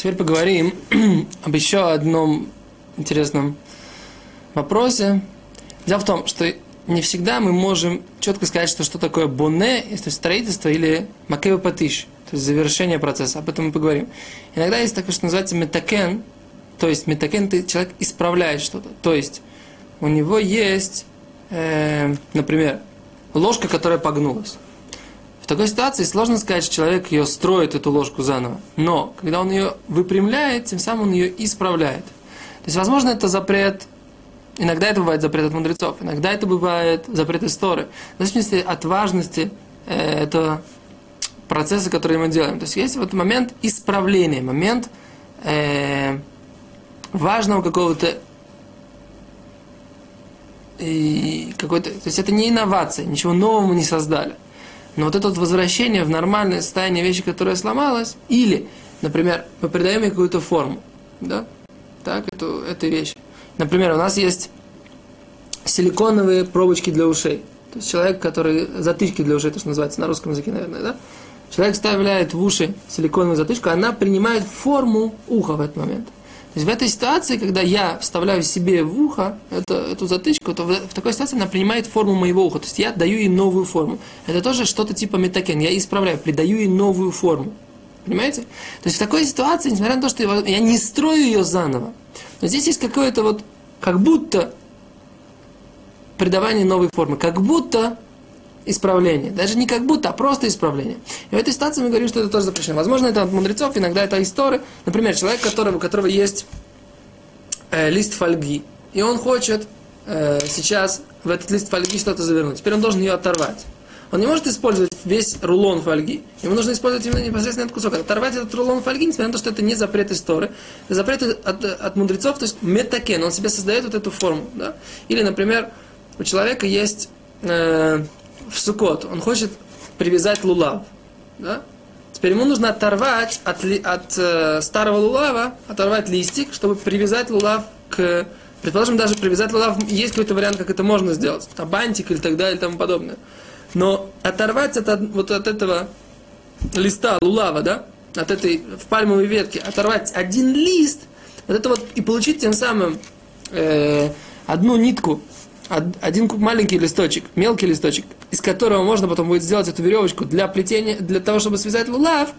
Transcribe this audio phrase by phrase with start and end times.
[0.00, 0.72] Теперь поговорим
[1.42, 2.48] об еще одном
[2.96, 3.58] интересном
[4.54, 5.20] вопросе.
[5.84, 6.54] Дело в том, что
[6.86, 11.58] не всегда мы можем четко сказать, что, что такое боне, то есть строительство, или макева
[11.58, 13.40] патиш, то есть завершение процесса.
[13.40, 14.08] Об этом мы поговорим.
[14.54, 16.22] Иногда есть такое, что называется метакен,
[16.78, 18.88] то есть метакен, ты, человек исправляет что-то.
[19.02, 19.42] То есть
[20.00, 21.04] у него есть,
[21.50, 22.80] э, например,
[23.34, 24.56] ложка, которая погнулась.
[25.50, 28.60] Такой ситуации сложно сказать, что человек ее строит, эту ложку заново.
[28.76, 32.04] Но, когда он ее выпрямляет, тем самым он ее исправляет.
[32.04, 33.82] То есть, возможно, это запрет
[34.58, 37.86] Иногда это бывает запрет от мудрецов, иногда это бывает запрет истории.
[38.16, 39.50] В зависимости от важности
[39.86, 40.62] э, этого
[41.48, 42.60] процесса, который мы делаем.
[42.60, 44.88] То есть есть вот момент исправления, момент
[45.42, 46.20] э,
[47.12, 48.18] важного какого-то
[50.78, 54.36] и какой-то, то есть это не инновация, ничего нового мы не создали.
[54.96, 58.68] Но вот это вот возвращение в нормальное состояние вещи, которая сломалась, или,
[59.02, 60.82] например, мы придаем ей какую-то форму,
[61.20, 61.46] да,
[62.04, 63.14] так, эту, этой вещи.
[63.58, 64.50] Например, у нас есть
[65.64, 67.42] силиконовые пробочки для ушей.
[67.72, 70.96] То есть человек, который затычки для ушей, то, что называется на русском языке, наверное, да?
[71.50, 76.08] Человек вставляет в уши силиконовую затычку, она принимает форму уха в этот момент.
[76.52, 80.64] То есть в этой ситуации, когда я вставляю себе в ухо это, эту затычку, то
[80.64, 82.58] в, в такой ситуации она принимает форму моего уха.
[82.58, 84.00] То есть я даю ей новую форму.
[84.26, 85.60] Это тоже что-то типа метакен.
[85.60, 87.52] Я исправляю, придаю ей новую форму.
[88.04, 88.42] Понимаете?
[88.42, 91.92] То есть в такой ситуации, несмотря на то, что я не строю ее заново,
[92.40, 93.44] но здесь есть какое-то вот,
[93.80, 94.52] как будто
[96.18, 97.96] придавание новой формы, как будто
[98.66, 99.30] исправление.
[99.30, 100.98] Даже не как будто, а просто исправление.
[101.30, 102.76] И в этой ситуации мы говорим, что это тоже запрещено.
[102.76, 104.60] Возможно, это от мудрецов, иногда это история.
[104.86, 106.46] Например, человек, которого, у которого есть
[107.70, 109.66] э, лист фольги, и он хочет
[110.06, 112.58] э, сейчас в этот лист фольги что-то завернуть.
[112.58, 113.64] Теперь он должен ее оторвать.
[114.12, 116.24] Он не может использовать весь рулон фольги.
[116.42, 117.94] Ему нужно использовать именно непосредственно этот кусок.
[117.94, 120.50] Оторвать этот рулон фольги, несмотря на то, что это не запрет истории.
[120.86, 123.22] Это запрет от, от мудрецов, то есть метакен.
[123.22, 124.50] Он себе создает вот эту форму.
[124.54, 124.74] Да?
[125.08, 125.70] Или, например,
[126.18, 127.08] у человека есть
[127.42, 128.04] э,
[128.50, 129.50] в сукот, он хочет
[129.98, 130.82] привязать лулав.
[131.38, 131.62] Да?
[132.12, 138.26] Теперь ему нужно оторвать от, от э, старого лулава, оторвать листик, чтобы привязать лулав к...
[138.62, 141.48] Предположим, даже привязать лулав, есть какой-то вариант, как это можно сделать.
[141.56, 143.16] Там бантик или так далее и тому подобное.
[143.72, 145.88] Но оторвать от, вот от этого
[146.74, 147.86] листа лулава, да,
[148.16, 151.00] от этой в пальмовой ветке, оторвать один лист,
[151.46, 152.98] вот это вот и получить тем самым
[153.50, 154.10] э,
[154.46, 155.22] одну нитку,
[155.70, 160.96] один маленький листочек, мелкий листочек, из которого можно потом будет сделать эту веревочку для плетения,
[160.98, 162.30] для того, чтобы связать лулав,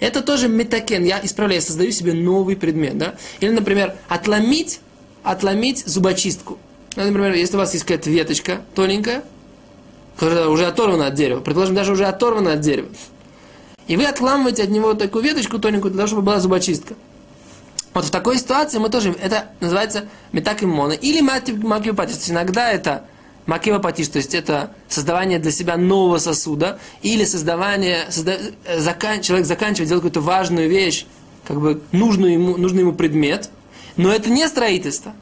[0.00, 1.04] это тоже метакен.
[1.04, 3.14] Я исправляю, создаю себе новый предмет, да.
[3.38, 4.80] Или, например, отломить,
[5.22, 6.58] отломить зубочистку.
[6.96, 9.22] Например, если у вас есть какая-то веточка тоненькая,
[10.16, 12.88] которая уже оторвана от дерева, предположим, даже уже оторвана от дерева,
[13.86, 16.94] и вы отламываете от него такую веточку тоненькую для того, чтобы была зубочистка.
[17.92, 22.14] Вот в такой ситуации мы тоже, это называется метакимона или макиопатиш.
[22.14, 23.04] То есть иногда это
[23.46, 28.38] макиопатиш, то есть это создавание для себя нового сосуда, или создавание, созда,
[28.78, 31.06] закан, человек заканчивает делать какую-то важную вещь,
[31.46, 33.50] как бы нужную ему, нужный ему предмет,
[33.96, 35.14] но это не строительство.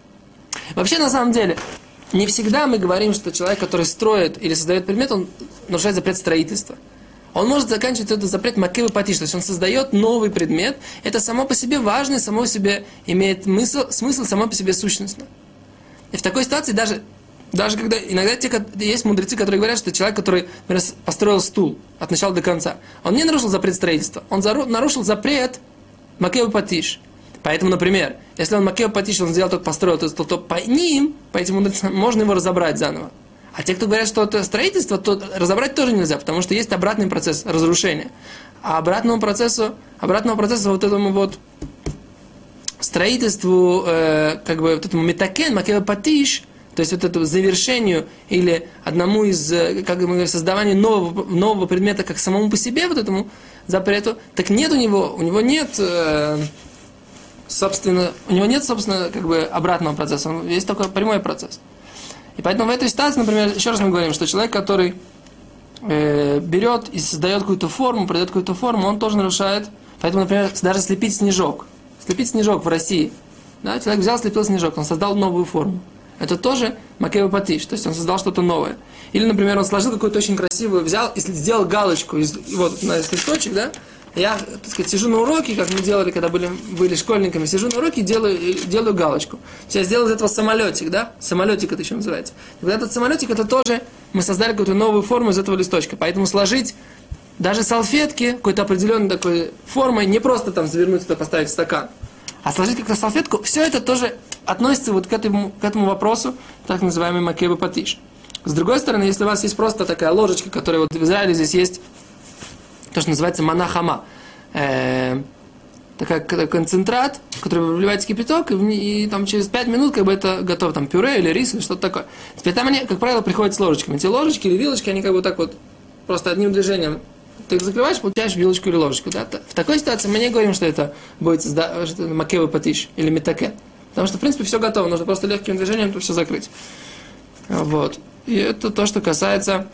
[0.74, 1.56] Вообще, на самом деле,
[2.12, 5.26] не всегда мы говорим, что человек, который строит или создает предмет, он
[5.68, 6.76] нарушает запрет строительства.
[7.34, 10.78] Он может заканчивать этот запрет макивы патиш, то есть он создает новый предмет.
[11.04, 15.26] Это само по себе важно, само по себе имеет смысл, смысл само по себе сущностно.
[16.10, 17.02] И в такой ситуации даже,
[17.52, 22.10] даже когда иногда те, есть мудрецы, которые говорят, что человек, который например, построил стул от
[22.10, 25.60] начала до конца, он не нарушил запрет строительства, он нарушил запрет
[26.18, 27.00] макивы патиш.
[27.42, 31.14] Поэтому, например, если он Макео Патиш, он сделал только построил этот стол, то по ним,
[31.32, 31.64] по этим
[31.94, 33.10] можно его разобрать заново.
[33.54, 37.08] А те, кто говорят, что это строительство, то разобрать тоже нельзя, потому что есть обратный
[37.08, 38.10] процесс разрушения.
[38.62, 41.38] А обратному процессу, обратного процесса вот этому вот
[42.80, 46.42] строительству, э, как бы вот этому метакен, макева патиш,
[46.74, 51.66] то есть вот этому завершению или одному из, э, как мы говорим, создаванию нового, нового
[51.66, 53.28] предмета как самому по себе, вот этому
[53.66, 56.38] запрету, так нет у него, у него нет э,
[57.48, 61.58] собственно, у него нет, собственно, как бы обратного процесса, есть только прямой процесс.
[62.38, 64.94] И поэтому в этой ситуации, например, еще раз мы говорим, что человек, который
[65.82, 69.68] э, берет и создает какую-то форму, придает какую-то форму, он тоже нарушает.
[70.00, 71.66] Поэтому, например, даже слепить снежок.
[72.06, 73.12] Слепить снежок в России.
[73.64, 75.80] Да, человек взял, слепил снежок, он создал новую форму.
[76.20, 78.76] Это тоже макева патиш, то есть он создал что-то новое.
[79.12, 83.52] Или, например, он сложил какую-то очень красивую, взял и сделал галочку, из, вот на листочек,
[83.52, 83.72] да,
[84.18, 87.78] я, так сказать, сижу на уроке, как мы делали, когда были, были школьниками, сижу на
[87.78, 89.38] уроке и делаю, делаю галочку.
[89.68, 91.12] Сейчас сделал из этого самолетик, да?
[91.20, 92.32] Самолетик это еще называется.
[92.60, 93.82] Вот этот самолетик, это тоже,
[94.12, 95.96] мы создали какую-то новую форму из этого листочка.
[95.96, 96.74] Поэтому сложить
[97.38, 101.88] даже салфетки какой-то определенной такой формой, не просто там завернуть это, поставить в стакан,
[102.42, 106.34] а сложить как-то салфетку, все это тоже относится вот к этому, к этому вопросу,
[106.66, 107.98] так называемый макебы патиш.
[108.44, 111.54] С другой стороны, если у вас есть просто такая ложечка, которая вот в Израиле здесь
[111.54, 111.80] есть,
[112.98, 114.04] то, что называется манахама,
[114.54, 115.22] э,
[115.98, 120.40] такая, концентрат, который вы вливаете кипяток, и, и там через 5 минут как бы это
[120.42, 122.06] готово, там пюре или рис или что-то такое.
[122.36, 123.96] Теперь там они, как правило, приходят с ложечками.
[123.96, 125.54] Эти ложечки или вилочки, они как бы так вот
[126.08, 126.98] просто одним движением
[127.48, 129.10] ты их закрываешь, получаешь вилочку или ложечку.
[129.10, 129.26] Да?
[129.46, 131.46] В такой ситуации мы не говорим, что это будет
[131.98, 133.52] макевый патиш или метакен.
[133.90, 136.50] Потому что, в принципе, все готово, нужно просто легким движением это все закрыть.
[137.48, 138.00] Вот.
[138.26, 139.68] И это то, что касается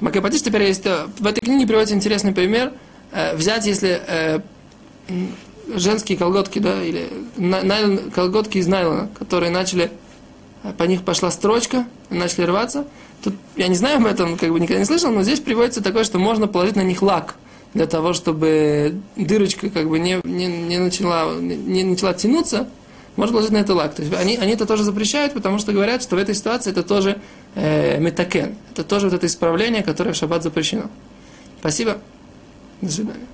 [0.00, 0.42] макевый патиш.
[0.42, 2.72] Теперь есть, э, в этой книге приводится интересный пример.
[3.12, 4.40] Э, взять, если э,
[5.74, 9.90] женские колготки, да, или найлон, колготки из найлона, которые начали,
[10.78, 12.86] по них пошла строчка, начали рваться.
[13.22, 16.04] Тут, я не знаю об этом, как бы никогда не слышал, но здесь приводится такое,
[16.04, 17.36] что можно положить на них лак,
[17.74, 22.68] для того, чтобы дырочка как бы не, не, не, начала, не начала тянуться,
[23.16, 23.94] можно положить на это лак.
[23.94, 26.82] То есть они, они это тоже запрещают, потому что говорят, что в этой ситуации это
[26.82, 27.18] тоже
[27.54, 28.56] э, метакен.
[28.72, 30.90] Это тоже вот это исправление, которое в шаббат запрещено.
[31.60, 31.98] Спасибо.
[32.80, 33.26] До свидания.